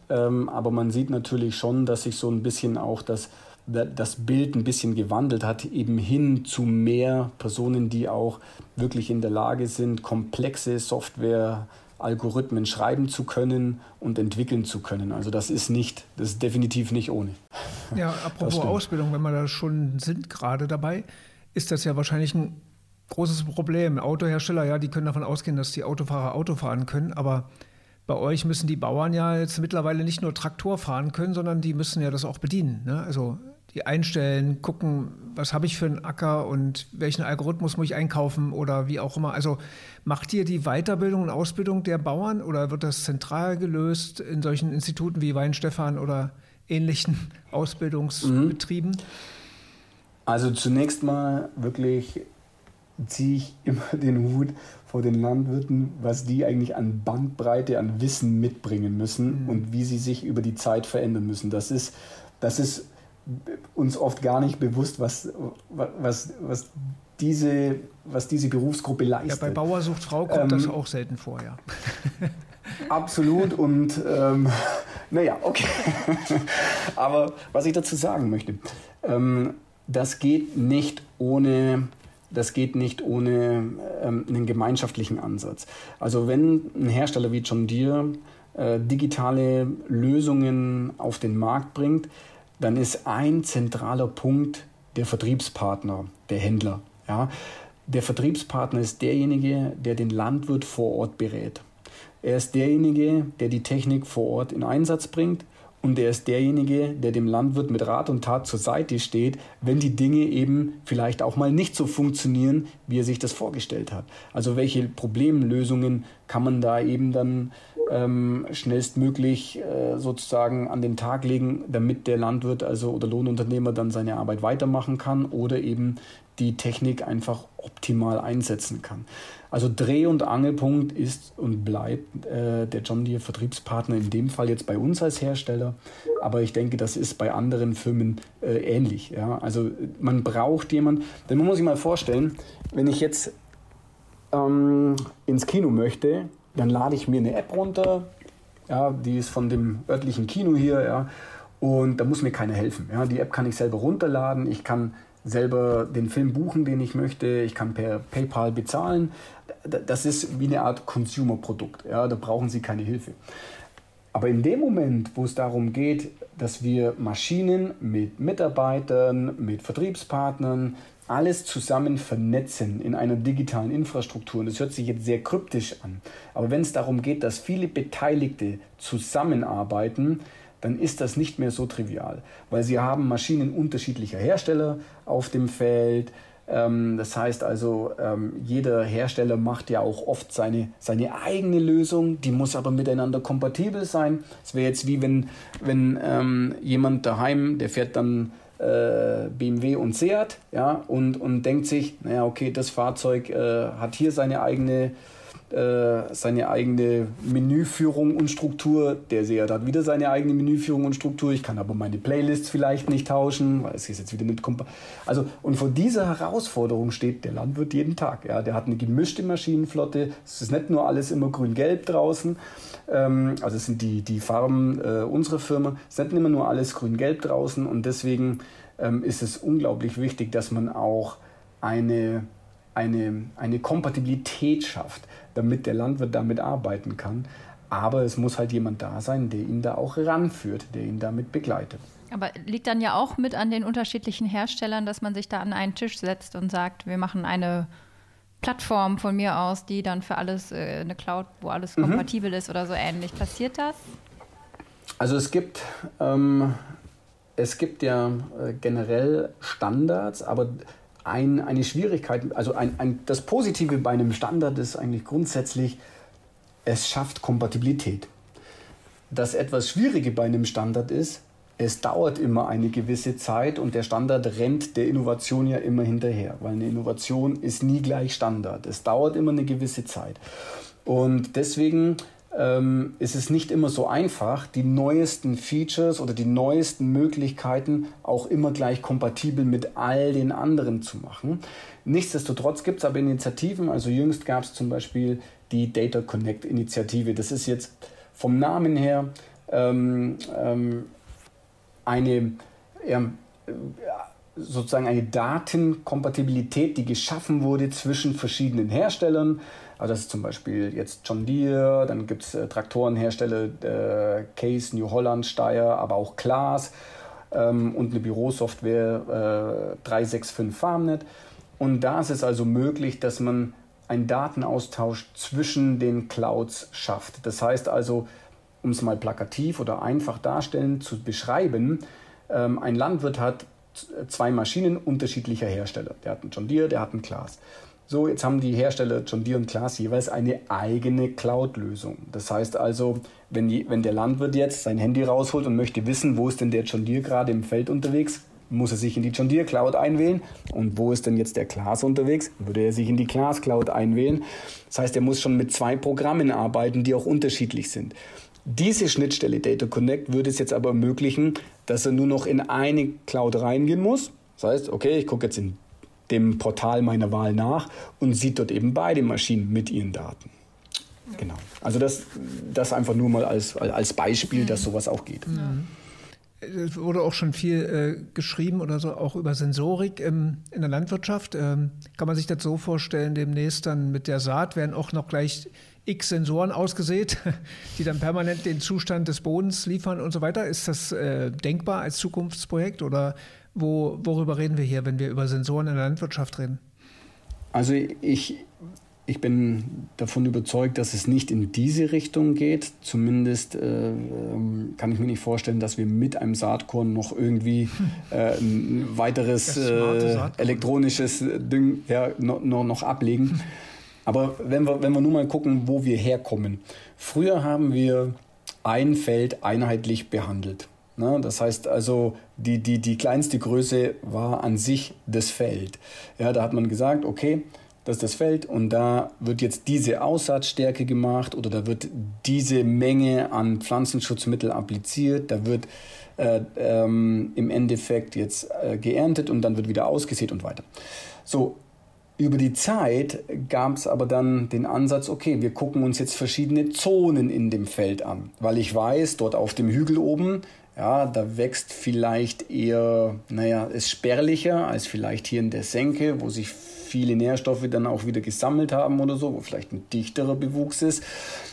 [0.08, 3.28] Ähm, aber man sieht natürlich schon, dass sich so ein bisschen auch das,
[3.66, 8.40] das Bild ein bisschen gewandelt hat, eben hin zu mehr Personen, die auch
[8.76, 11.66] wirklich in der Lage sind, komplexe Software,
[11.98, 15.12] Algorithmen schreiben zu können und entwickeln zu können.
[15.12, 17.30] Also das ist nicht, das ist definitiv nicht ohne.
[17.94, 21.04] Ja, apropos Ausbildung, wenn wir da schon sind gerade dabei,
[21.54, 22.60] ist das ja wahrscheinlich ein
[23.10, 23.98] großes Problem.
[23.98, 27.48] Autohersteller, ja, die können davon ausgehen, dass die Autofahrer Auto fahren können, aber
[28.06, 31.74] bei euch müssen die Bauern ja jetzt mittlerweile nicht nur Traktor fahren können, sondern die
[31.74, 32.82] müssen ja das auch bedienen.
[32.84, 33.00] Ne?
[33.02, 33.38] Also
[33.74, 38.52] die einstellen, gucken, was habe ich für einen Acker und welchen Algorithmus muss ich einkaufen
[38.52, 39.32] oder wie auch immer.
[39.32, 39.56] Also
[40.04, 44.72] macht ihr die Weiterbildung und Ausbildung der Bauern oder wird das zentral gelöst in solchen
[44.72, 46.32] Instituten wie Weinstefan oder
[46.68, 47.16] ähnlichen
[47.50, 48.90] Ausbildungsbetrieben?
[48.90, 48.96] Mhm.
[50.24, 52.20] Also zunächst mal wirklich
[53.06, 54.48] ziehe ich immer den Hut
[54.86, 59.48] vor den Landwirten, was die eigentlich an Bandbreite, an Wissen mitbringen müssen mhm.
[59.48, 61.50] und wie sie sich über die Zeit verändern müssen.
[61.50, 61.94] Das ist,
[62.40, 62.86] das ist
[63.74, 65.32] uns oft gar nicht bewusst, was,
[65.70, 66.70] was, was,
[67.20, 69.40] diese, was diese Berufsgruppe leistet.
[69.40, 71.56] Ja, bei Bauer sucht Frau kommt ähm, das auch selten vor, ja.
[72.88, 74.48] Absolut und ähm,
[75.10, 75.66] naja, okay.
[76.96, 78.54] Aber was ich dazu sagen möchte,
[79.02, 79.54] ähm,
[79.86, 81.88] das geht nicht ohne
[82.32, 83.64] das geht nicht ohne
[84.02, 85.66] ähm, einen gemeinschaftlichen Ansatz.
[86.00, 88.08] Also wenn ein Hersteller wie John Deere
[88.54, 92.08] äh, digitale Lösungen auf den Markt bringt,
[92.60, 94.64] dann ist ein zentraler Punkt
[94.96, 96.80] der Vertriebspartner, der Händler.
[97.08, 97.30] Ja?
[97.86, 101.60] Der Vertriebspartner ist derjenige, der den Landwirt vor Ort berät.
[102.22, 105.44] Er ist derjenige, der die Technik vor Ort in Einsatz bringt
[105.82, 109.80] und er ist derjenige, der dem Landwirt mit Rat und Tat zur Seite steht, wenn
[109.80, 114.04] die Dinge eben vielleicht auch mal nicht so funktionieren, wie er sich das vorgestellt hat.
[114.32, 117.50] Also welche Problemlösungen kann man da eben dann
[117.90, 123.90] ähm, schnellstmöglich äh, sozusagen an den Tag legen, damit der Landwirt also oder Lohnunternehmer dann
[123.90, 125.96] seine Arbeit weitermachen kann oder eben
[126.38, 129.04] die Technik einfach optimal einsetzen kann.
[129.50, 134.48] Also Dreh- und Angelpunkt ist und bleibt äh, der John Deere Vertriebspartner in dem Fall
[134.48, 135.74] jetzt bei uns als Hersteller,
[136.22, 139.10] aber ich denke, das ist bei anderen Firmen äh, ähnlich.
[139.10, 139.38] Ja?
[139.38, 142.36] Also man braucht jemanden, denn man muss sich mal vorstellen,
[142.72, 143.32] wenn ich jetzt
[144.32, 148.04] ähm, ins Kino möchte, dann lade ich mir eine App runter,
[148.68, 151.10] ja, die ist von dem örtlichen Kino hier, ja,
[151.60, 152.90] und da muss mir keiner helfen.
[152.92, 153.06] Ja.
[153.06, 157.42] Die App kann ich selber runterladen, ich kann selber den Film buchen, den ich möchte.
[157.42, 159.12] Ich kann per PayPal bezahlen.
[159.64, 161.84] Das ist wie eine Art Consumer-Produkt.
[161.88, 163.12] Ja, da brauchen Sie keine Hilfe.
[164.12, 170.76] Aber in dem Moment, wo es darum geht, dass wir Maschinen mit Mitarbeitern, mit Vertriebspartnern,
[171.08, 176.00] alles zusammen vernetzen in einer digitalen Infrastruktur, und das hört sich jetzt sehr kryptisch an,
[176.32, 180.20] aber wenn es darum geht, dass viele Beteiligte zusammenarbeiten,
[180.62, 185.48] dann ist das nicht mehr so trivial, weil sie haben Maschinen unterschiedlicher Hersteller auf dem
[185.48, 186.10] Feld.
[186.48, 192.20] Ähm, das heißt also, ähm, jeder Hersteller macht ja auch oft seine, seine eigene Lösung,
[192.20, 194.24] die muss aber miteinander kompatibel sein.
[194.44, 195.28] Es wäre jetzt wie wenn,
[195.60, 201.66] wenn ähm, jemand daheim, der fährt dann äh, BMW und Seat ja, und, und denkt
[201.66, 204.92] sich, naja, okay, das Fahrzeug äh, hat hier seine eigene
[205.52, 208.96] äh, seine eigene Menüführung und Struktur.
[209.10, 211.32] Der Seher hat wieder seine eigene Menüführung und Struktur.
[211.32, 214.66] Ich kann aber meine Playlists vielleicht nicht tauschen, weil es ist jetzt wieder nicht kompa
[215.04, 218.24] Also und vor dieser Herausforderung steht der Landwirt jeden Tag.
[218.24, 220.12] Ja, der hat eine gemischte Maschinenflotte.
[220.24, 222.36] Es ist nicht nur alles immer grün-gelb draußen.
[222.90, 225.76] Ähm, also es sind die die Farben äh, unserer Firma.
[225.88, 228.38] Es ist nicht immer nur alles grün-gelb draußen und deswegen
[228.78, 231.18] ähm, ist es unglaublich wichtig, dass man auch
[231.60, 232.24] eine
[232.74, 235.02] eine, eine Kompatibilität schafft,
[235.34, 237.26] damit der Landwirt damit arbeiten kann.
[237.70, 241.32] Aber es muss halt jemand da sein, der ihn da auch ranführt, der ihn damit
[241.32, 241.80] begleitet.
[242.12, 245.54] Aber liegt dann ja auch mit an den unterschiedlichen Herstellern, dass man sich da an
[245.54, 247.66] einen Tisch setzt und sagt, wir machen eine
[248.42, 251.82] Plattform von mir aus, die dann für alles äh, eine Cloud, wo alles mhm.
[251.82, 253.14] kompatibel ist oder so ähnlich.
[253.14, 253.76] Passiert das?
[254.98, 255.62] Also es gibt,
[256.00, 256.54] ähm,
[257.36, 260.48] es gibt ja äh, generell Standards, aber
[261.04, 265.78] ein, eine Schwierigkeit, also ein, ein, das Positive bei einem Standard ist eigentlich grundsätzlich,
[266.64, 268.08] es schafft Kompatibilität.
[269.10, 271.22] Das etwas Schwierige bei einem Standard ist,
[271.58, 276.36] es dauert immer eine gewisse Zeit und der Standard rennt der Innovation ja immer hinterher,
[276.40, 278.66] weil eine Innovation ist nie gleich Standard.
[278.66, 280.18] Es dauert immer eine gewisse Zeit.
[280.84, 281.96] Und deswegen
[282.36, 288.26] ähm, ist es nicht immer so einfach, die neuesten Features oder die neuesten Möglichkeiten auch
[288.26, 291.40] immer gleich kompatibel mit all den anderen zu machen.
[291.84, 297.12] Nichtsdestotrotz gibt es aber Initiativen, also jüngst gab es zum Beispiel die Data Connect Initiative.
[297.14, 297.72] Das ist jetzt
[298.14, 299.10] vom Namen her
[299.50, 300.84] ähm, ähm,
[301.84, 302.32] eine
[302.86, 303.02] ja,
[304.36, 309.40] sozusagen eine Datenkompatibilität, die geschaffen wurde zwischen verschiedenen Herstellern.
[309.82, 314.76] Also das ist zum Beispiel jetzt John Deere, dann gibt es äh, Traktorenhersteller äh, Case,
[314.76, 316.72] New Holland, Steyr, aber auch Klaas
[317.32, 321.04] ähm, und eine Bürosoftware äh, 365 FarmNet.
[321.58, 323.54] Und da ist es also möglich, dass man
[323.88, 327.26] einen Datenaustausch zwischen den Clouds schafft.
[327.26, 328.06] Das heißt also,
[328.62, 331.80] um es mal plakativ oder einfach darstellen zu beschreiben,
[332.30, 333.46] ähm, ein Landwirt hat
[334.06, 335.96] zwei Maschinen unterschiedlicher Hersteller.
[336.04, 337.40] Der hat einen John Deere, der hat einen Klaas.
[337.92, 341.98] So, jetzt haben die Hersteller John Deere und Klaas jeweils eine eigene Cloud-Lösung.
[342.10, 346.16] Das heißt also, wenn, die, wenn der Landwirt jetzt sein Handy rausholt und möchte wissen,
[346.16, 349.10] wo ist denn der John Deere gerade im Feld unterwegs, muss er sich in die
[349.10, 350.22] John Deere Cloud einwählen.
[350.54, 352.30] Und wo ist denn jetzt der Klaas unterwegs?
[352.38, 354.24] Würde er sich in die Klaas Cloud einwählen.
[354.68, 357.94] Das heißt, er muss schon mit zwei Programmen arbeiten, die auch unterschiedlich sind.
[358.46, 361.34] Diese Schnittstelle Data Connect würde es jetzt aber ermöglichen,
[361.66, 364.12] dass er nur noch in eine Cloud reingehen muss.
[364.40, 365.58] Das heißt, okay, ich gucke jetzt in
[366.12, 370.30] dem Portal meiner Wahl nach und sieht dort eben beide Maschinen mit ihren Daten.
[371.16, 371.34] Genau.
[371.60, 372.02] Also das,
[372.52, 375.26] das einfach nur mal als, als Beispiel, dass sowas auch geht.
[375.26, 375.66] Mhm.
[376.40, 380.70] Es wurde auch schon viel äh, geschrieben oder so, auch über Sensorik ähm, in der
[380.70, 381.36] Landwirtschaft.
[381.36, 385.06] Ähm, kann man sich das so vorstellen, demnächst dann mit der Saat werden auch noch
[385.06, 385.48] gleich
[385.84, 387.18] x Sensoren ausgesät,
[387.78, 390.46] die dann permanent den Zustand des Bodens liefern und so weiter.
[390.46, 393.14] Ist das äh, denkbar als Zukunftsprojekt oder
[393.54, 396.58] wo, worüber reden wir hier, wenn wir über Sensoren in der Landwirtschaft reden?
[397.52, 398.36] Also ich,
[399.06, 402.72] ich bin davon überzeugt, dass es nicht in diese Richtung geht.
[402.80, 407.68] Zumindest äh, ähm, kann ich mir nicht vorstellen, dass wir mit einem Saatkorn noch irgendwie
[408.10, 413.40] äh, ein weiteres äh, elektronisches Ding ja, noch, noch ablegen.
[414.04, 416.60] Aber wenn wir, wenn wir nur mal gucken, wo wir herkommen.
[416.96, 418.14] Früher haben wir
[418.64, 420.68] ein Feld einheitlich behandelt.
[420.96, 421.18] Ne?
[421.20, 425.78] Das heißt also, die, die, die kleinste Größe war an sich das Feld.
[426.18, 427.42] Ja, da hat man gesagt, okay,
[427.84, 431.88] das ist das Feld und da wird jetzt diese Aussatzstärke gemacht oder da wird
[432.26, 435.66] diese Menge an Pflanzenschutzmittel appliziert, da wird
[436.16, 440.62] äh, ähm, im Endeffekt jetzt äh, geerntet und dann wird wieder ausgesät und weiter.
[441.24, 441.56] So,
[442.18, 446.68] über die Zeit gab es aber dann den Ansatz, okay, wir gucken uns jetzt verschiedene
[446.70, 450.42] Zonen in dem Feld an, weil ich weiß, dort auf dem Hügel oben,
[450.76, 456.30] ja, da wächst vielleicht eher, naja, ist spärlicher als vielleicht hier in der Senke, wo
[456.30, 456.48] sich
[456.92, 461.02] viele Nährstoffe dann auch wieder gesammelt haben oder so, wo vielleicht ein dichterer Bewuchs ist.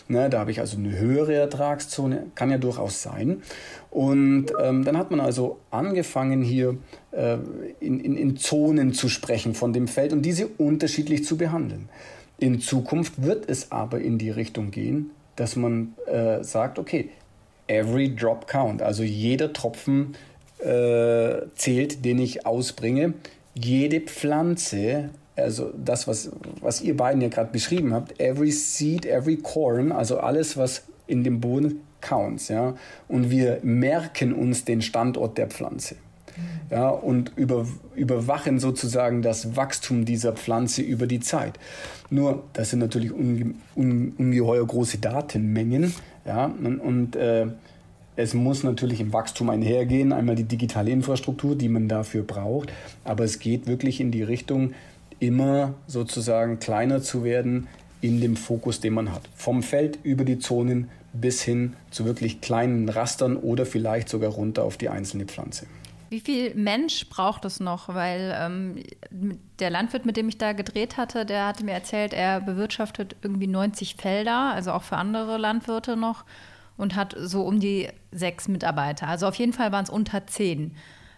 [0.10, 3.41] Ne, da habe ich also eine höhere Ertragszone, kann ja durchaus sein.
[3.89, 6.77] Und ähm, dann hat man also angefangen hier
[7.12, 7.38] äh,
[7.79, 11.89] in, in, in Zonen zu sprechen von dem Feld und diese unterschiedlich zu behandeln.
[12.38, 17.10] In Zukunft wird es aber in die Richtung gehen, dass man äh, sagt, okay,
[17.69, 20.15] every drop count, also jeder Tropfen
[20.60, 23.13] äh, zählt, den ich ausbringe.
[23.53, 29.38] Jede Pflanze also das, was, was ihr beiden ja gerade beschrieben habt, every seed, every
[29.38, 32.75] corn, also alles, was in dem Boden counts, ja.
[33.08, 35.95] Und wir merken uns den Standort der Pflanze.
[36.69, 41.60] Ja, und über, überwachen sozusagen das Wachstum dieser Pflanze über die Zeit.
[42.12, 45.93] Nur, das sind natürlich unge, un, ungeheuer große Datenmengen.
[46.30, 47.48] Ja, und, und äh,
[48.15, 52.72] es muss natürlich im Wachstum einhergehen, einmal die digitale Infrastruktur, die man dafür braucht,
[53.04, 54.74] aber es geht wirklich in die Richtung,
[55.20, 57.68] immer sozusagen kleiner zu werden
[58.00, 59.24] in dem Fokus, den man hat.
[59.34, 64.65] Vom Feld über die Zonen bis hin zu wirklich kleinen Rastern oder vielleicht sogar runter
[64.65, 65.65] auf die einzelne Pflanze.
[66.10, 67.88] Wie viel Mensch braucht es noch?
[67.88, 68.84] Weil ähm,
[69.60, 73.48] der Landwirt, mit dem ich da gedreht hatte, der hatte mir erzählt, er bewirtschaftet irgendwie
[73.48, 76.26] 90 Felder, also auch für andere Landwirte noch,
[76.78, 79.08] und hat so um die sechs Mitarbeiter.
[79.08, 80.76] Also auf jeden Fall waren es unter zehn.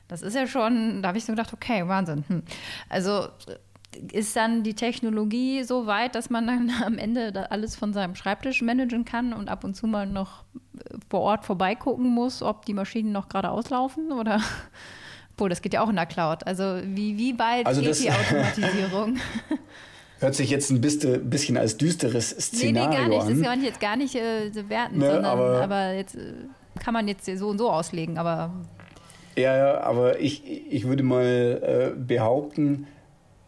[0.07, 2.25] Das ist ja schon, da habe ich so gedacht, okay, Wahnsinn.
[2.27, 2.43] Hm.
[2.89, 3.27] Also
[4.11, 8.61] ist dann die Technologie so weit, dass man dann am Ende alles von seinem Schreibtisch
[8.61, 10.43] managen kann und ab und zu mal noch
[11.11, 14.39] vor Ort vorbeigucken muss, ob die Maschinen noch gerade auslaufen oder
[15.33, 16.47] obwohl das geht ja auch in der Cloud.
[16.47, 19.17] Also wie, wie bald also geht die Automatisierung?
[20.19, 22.89] Hört sich jetzt ein bisschen als düsteres Szenario an.
[22.89, 23.21] Nee, nee, gar nicht.
[23.21, 23.43] An.
[23.43, 26.33] Das ja jetzt gar nicht äh, werten, ne, sondern aber, aber jetzt äh,
[26.79, 28.53] kann man jetzt so und so auslegen, aber.
[29.35, 32.87] Ja, ja, aber ich, ich würde mal äh, behaupten,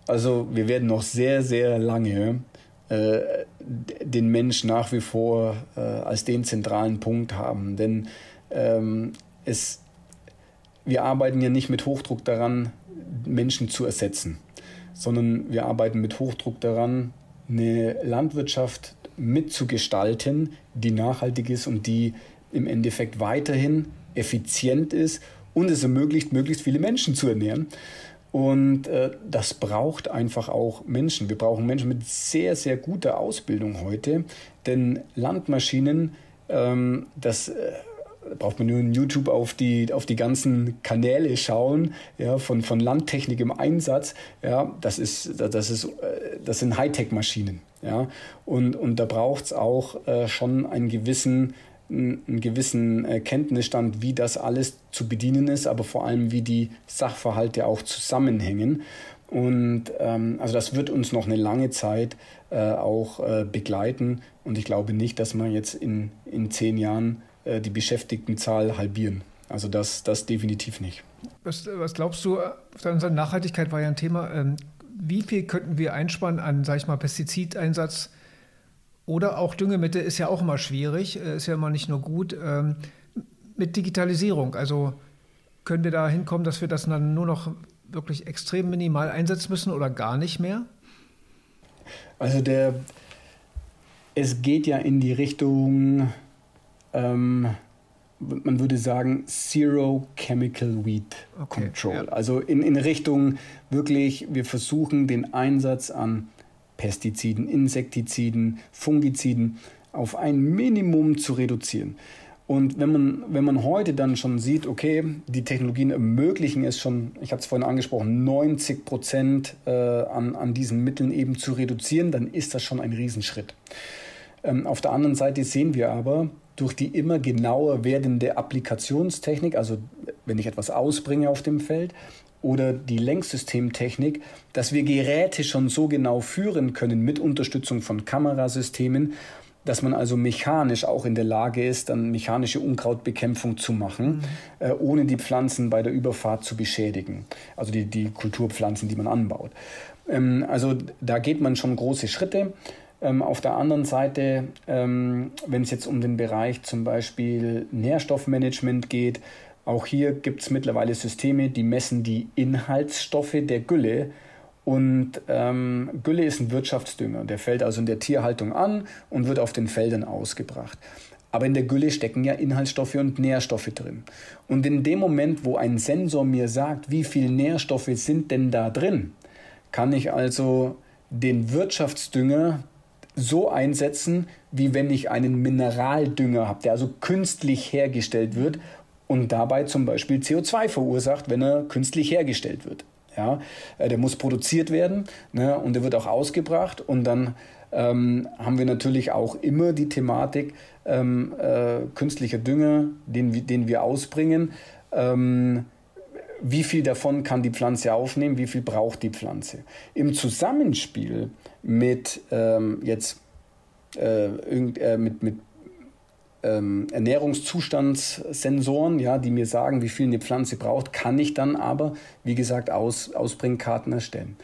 [0.08, 2.42] also wir werden noch sehr, sehr lange
[2.90, 3.20] äh,
[3.66, 7.76] den Mensch nach wie vor äh, als den zentralen Punkt haben.
[7.76, 8.08] Denn
[8.52, 9.14] ähm,
[9.46, 9.82] es,
[10.86, 12.72] wir arbeiten ja nicht mit Hochdruck daran,
[13.26, 14.38] Menschen zu ersetzen,
[14.94, 17.14] sondern wir arbeiten mit Hochdruck daran,
[17.50, 22.14] eine Landwirtschaft mitzugestalten, die nachhaltig ist und die
[22.52, 25.22] im Endeffekt weiterhin effizient ist
[25.54, 27.68] und es ermöglicht, möglichst viele Menschen zu ernähren.
[28.34, 31.30] Und äh, das braucht einfach auch Menschen.
[31.30, 34.26] Wir brauchen Menschen mit sehr, sehr guter Ausbildung heute.
[34.66, 36.16] Denn Landmaschinen,
[36.50, 37.74] ähm, das äh,
[38.40, 42.80] braucht man nur in YouTube auf die, auf die ganzen Kanäle schauen, ja, von, von
[42.80, 44.16] Landtechnik im Einsatz.
[44.42, 47.62] Ja, das, ist, das, ist, äh, das sind Hightech-Maschinen.
[47.84, 48.08] Ja,
[48.48, 51.54] und, und da braucht es auch äh, schon einen gewissen
[51.90, 56.72] einen gewissen äh, Kenntnisstand, wie das alles zu bedienen ist, aber vor allem, wie die
[56.88, 58.82] Sachverhalte auch zusammenhängen.
[59.28, 62.16] Und ähm, also das wird uns noch eine lange Zeit
[62.52, 64.22] äh, auch äh, begleiten.
[64.44, 69.24] Und ich glaube nicht, dass wir jetzt in, in zehn Jahren äh, die Beschäftigtenzahl halbieren.
[69.50, 71.04] Also das, das definitiv nicht.
[71.44, 72.40] Was, was glaubst du,
[72.84, 74.32] Nachhaltigkeit war ja ein Thema.
[74.32, 74.56] Ähm,
[75.00, 78.10] wie viel könnten wir einsparen an, sag ich mal, Pestizideinsatz?
[79.06, 82.36] Oder auch Düngemittel ist ja auch immer schwierig, äh, ist ja immer nicht nur gut.
[82.42, 82.76] Ähm,
[83.56, 84.94] mit Digitalisierung, also
[85.66, 87.52] können wir da hinkommen, dass wir das dann nur noch
[87.88, 90.64] wirklich extrem minimal einsetzen müssen oder gar nicht mehr?
[92.20, 92.74] Also der,
[94.16, 96.12] es geht ja in die Richtung,
[96.94, 97.50] ähm,
[98.20, 101.94] man würde sagen, Zero Chemical Weed okay, Control.
[101.94, 102.04] Ja.
[102.06, 103.38] Also in, in Richtung
[103.70, 106.30] wirklich, wir versuchen den Einsatz an
[106.78, 109.58] Pestiziden, Insektiziden, Fungiziden
[109.92, 111.96] auf ein Minimum zu reduzieren.
[112.46, 117.14] Und wenn man, wenn man heute dann schon sieht, okay, die Technologien ermöglichen es schon,
[117.22, 122.12] ich habe es vorhin angesprochen, 90 Prozent äh, an, an diesen Mitteln eben zu reduzieren,
[122.12, 123.56] dann ist das schon ein Riesenschritt.
[124.44, 129.78] Ähm, auf der anderen Seite sehen wir aber, durch die immer genauer werdende Applikationstechnik, also
[130.26, 131.94] wenn ich etwas ausbringe auf dem Feld,
[132.44, 139.14] oder die Lenksystemtechnik, dass wir Geräte schon so genau führen können mit Unterstützung von Kamerasystemen,
[139.66, 144.22] dass man also mechanisch auch in der Lage ist, dann mechanische Unkrautbekämpfung zu machen, mhm.
[144.60, 147.26] äh, ohne die Pflanzen bei der Überfahrt zu beschädigen.
[147.56, 149.52] Also die, die Kulturpflanzen, die man anbaut.
[150.10, 152.54] Ähm, also da geht man schon große Schritte.
[153.02, 158.90] Ähm, auf der anderen Seite, ähm, wenn es jetzt um den Bereich zum Beispiel Nährstoffmanagement
[158.90, 159.22] geht,
[159.66, 164.12] auch hier gibt es mittlerweile Systeme, die messen die Inhaltsstoffe der Gülle.
[164.66, 167.24] Und ähm, Gülle ist ein Wirtschaftsdünger.
[167.26, 170.78] Der fällt also in der Tierhaltung an und wird auf den Feldern ausgebracht.
[171.32, 174.04] Aber in der Gülle stecken ja Inhaltsstoffe und Nährstoffe drin.
[174.48, 178.70] Und in dem Moment, wo ein Sensor mir sagt, wie viele Nährstoffe sind denn da
[178.70, 179.14] drin,
[179.72, 180.76] kann ich also
[181.10, 182.64] den Wirtschaftsdünger
[183.16, 188.60] so einsetzen, wie wenn ich einen Mineraldünger habe, der also künstlich hergestellt wird
[189.14, 192.84] und dabei zum Beispiel CO2 verursacht, wenn er künstlich hergestellt wird.
[193.16, 193.40] Ja,
[193.78, 197.36] äh, der muss produziert werden ne, und der wird auch ausgebracht und dann
[197.72, 203.84] ähm, haben wir natürlich auch immer die Thematik ähm, äh, künstlicher Dünger, den, den wir
[203.84, 204.54] ausbringen.
[204.92, 205.66] Ähm,
[206.42, 209.60] wie viel davon kann die Pflanze aufnehmen, wie viel braucht die Pflanze.
[209.94, 211.30] Im Zusammenspiel
[211.62, 213.22] mit ähm, jetzt
[213.96, 215.36] äh, äh, mit, mit
[216.44, 221.94] ähm, Ernährungszustandssensoren, ja, die mir sagen, wie viel eine Pflanze braucht, kann ich dann aber,
[222.24, 224.36] wie gesagt, Aus, Ausbringkarten erstellen.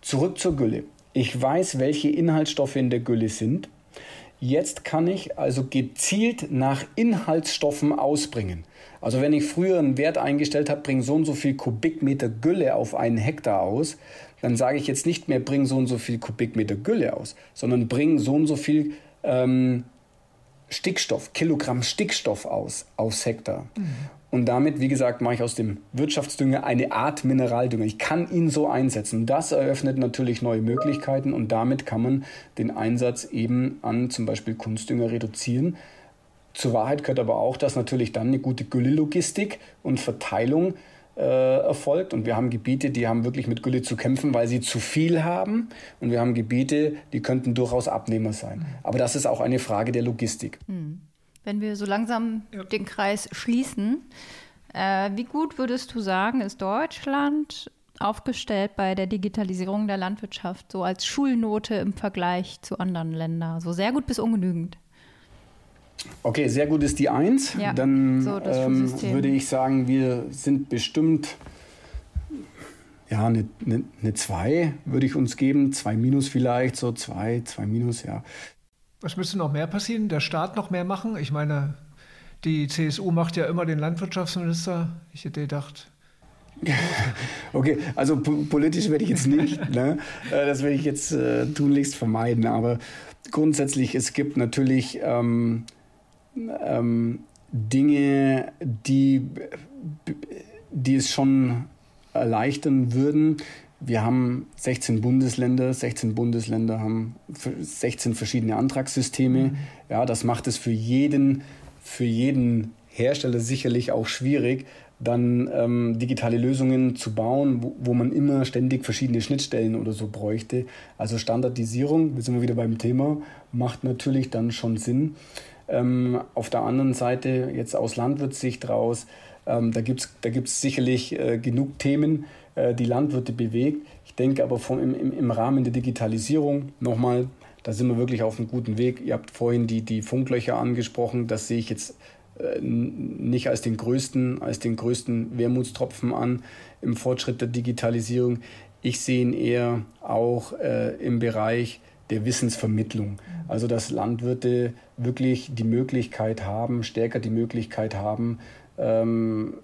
[0.00, 0.84] Zurück zur Gülle.
[1.12, 3.68] Ich weiß, welche Inhaltsstoffe in der Gülle sind.
[4.38, 8.64] Jetzt kann ich also gezielt nach Inhaltsstoffen ausbringen.
[9.00, 12.74] Also wenn ich früher einen Wert eingestellt habe, bring so und so viel Kubikmeter Gülle
[12.74, 13.96] auf einen Hektar aus,
[14.42, 17.88] dann sage ich jetzt nicht mehr, bring so und so viel Kubikmeter Gülle aus, sondern
[17.88, 19.84] bring so und so viel ähm,
[20.68, 23.66] Stickstoff, Kilogramm Stickstoff aus aufs Hektar.
[23.76, 23.86] Mhm.
[24.30, 27.84] Und damit, wie gesagt, mache ich aus dem Wirtschaftsdünger eine Art Mineraldünger.
[27.84, 29.24] Ich kann ihn so einsetzen.
[29.24, 32.24] Das eröffnet natürlich neue Möglichkeiten und damit kann man
[32.58, 35.76] den Einsatz eben an zum Beispiel Kunstdünger reduzieren.
[36.54, 40.74] Zur Wahrheit gehört aber auch, dass natürlich dann eine gute Güllelogistik und Verteilung
[41.16, 42.14] äh, erfolgt.
[42.14, 45.24] Und wir haben Gebiete, die haben wirklich mit Gülle zu kämpfen, weil sie zu viel
[45.24, 45.68] haben.
[46.00, 48.66] Und wir haben Gebiete, die könnten durchaus Abnehmer sein.
[48.82, 50.58] Aber das ist auch eine Frage der Logistik.
[50.66, 51.00] Hm.
[51.44, 52.64] Wenn wir so langsam ja.
[52.64, 54.02] den Kreis schließen,
[54.74, 60.82] äh, wie gut würdest du sagen, ist Deutschland aufgestellt bei der Digitalisierung der Landwirtschaft, so
[60.82, 63.60] als Schulnote im Vergleich zu anderen Ländern?
[63.60, 64.76] So sehr gut bis ungenügend?
[66.22, 67.54] Okay, sehr gut ist die 1.
[67.54, 71.36] Ja, Dann so ähm, würde ich sagen, wir sind bestimmt
[73.08, 75.72] ja, eine, eine, eine 2 würde ich uns geben.
[75.72, 78.24] 2 minus vielleicht, so 2, 2 minus, ja.
[79.00, 80.08] Was müsste noch mehr passieren?
[80.08, 81.16] Der Staat noch mehr machen?
[81.16, 81.74] Ich meine,
[82.44, 84.88] die CSU macht ja immer den Landwirtschaftsminister.
[85.12, 85.90] Ich hätte gedacht,
[87.52, 89.98] Okay, also politisch werde ich jetzt nicht, ne?
[90.30, 92.46] Äh, das werde ich jetzt äh, tunlichst vermeiden.
[92.46, 92.78] Aber
[93.30, 95.64] grundsätzlich, es gibt natürlich ähm,
[96.64, 97.20] ähm,
[97.52, 99.22] Dinge, die,
[100.70, 101.64] die es schon
[102.12, 103.38] erleichtern würden.
[103.80, 107.16] Wir haben 16 Bundesländer, 16 Bundesländer haben
[107.60, 109.44] 16 verschiedene Antragssysteme.
[109.44, 109.56] Mhm.
[109.88, 111.42] Ja, das macht es für jeden,
[111.82, 114.66] für jeden Hersteller sicherlich auch schwierig,
[114.98, 120.08] dann ähm, digitale Lösungen zu bauen, wo, wo, man immer ständig verschiedene Schnittstellen oder so
[120.08, 120.64] bräuchte.
[120.96, 123.18] Also Standardisierung, wir sind wir wieder beim Thema,
[123.52, 125.16] macht natürlich dann schon Sinn.
[125.68, 129.06] Ähm, auf der anderen Seite, jetzt aus Landwirtssicht raus,
[129.46, 133.86] ähm, da gibt es da gibt's sicherlich äh, genug Themen, äh, die Landwirte bewegt.
[134.04, 137.28] Ich denke aber vom, im, im Rahmen der Digitalisierung nochmal,
[137.62, 139.00] da sind wir wirklich auf einem guten Weg.
[139.04, 141.96] Ihr habt vorhin die, die Funklöcher angesprochen, das sehe ich jetzt
[142.38, 146.42] äh, nicht als den größten, als den größten Wermutstropfen an
[146.82, 148.40] im Fortschritt der Digitalisierung.
[148.82, 153.18] Ich sehe ihn eher auch äh, im Bereich der Wissensvermittlung.
[153.48, 158.38] Also dass Landwirte wirklich die Möglichkeit haben, stärker die Möglichkeit haben,
[158.78, 159.54] ähm,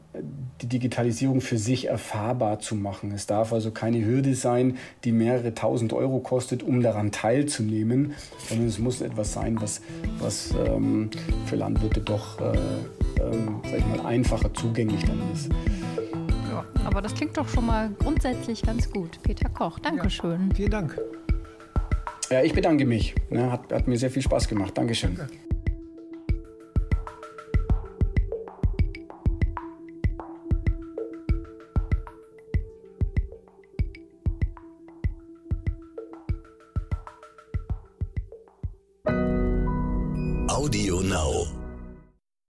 [0.61, 3.12] die Digitalisierung für sich erfahrbar zu machen.
[3.12, 8.14] Es darf also keine Hürde sein, die mehrere tausend Euro kostet, um daran teilzunehmen,
[8.49, 9.80] sondern es muss etwas sein, was,
[10.18, 11.11] was ähm,
[11.47, 12.57] für Landwirte doch äh,
[13.64, 15.49] sag ich mal, einfacher zugänglich dann ist.
[16.51, 19.22] Ja, aber das klingt doch schon mal grundsätzlich ganz gut.
[19.22, 20.49] Peter Koch, Dankeschön.
[20.51, 21.01] Ja, vielen Dank.
[22.31, 23.14] Ja, ich bedanke mich.
[23.31, 24.77] Ne, hat, hat mir sehr viel Spaß gemacht.
[24.77, 25.16] Dankeschön.
[25.16, 25.33] Danke.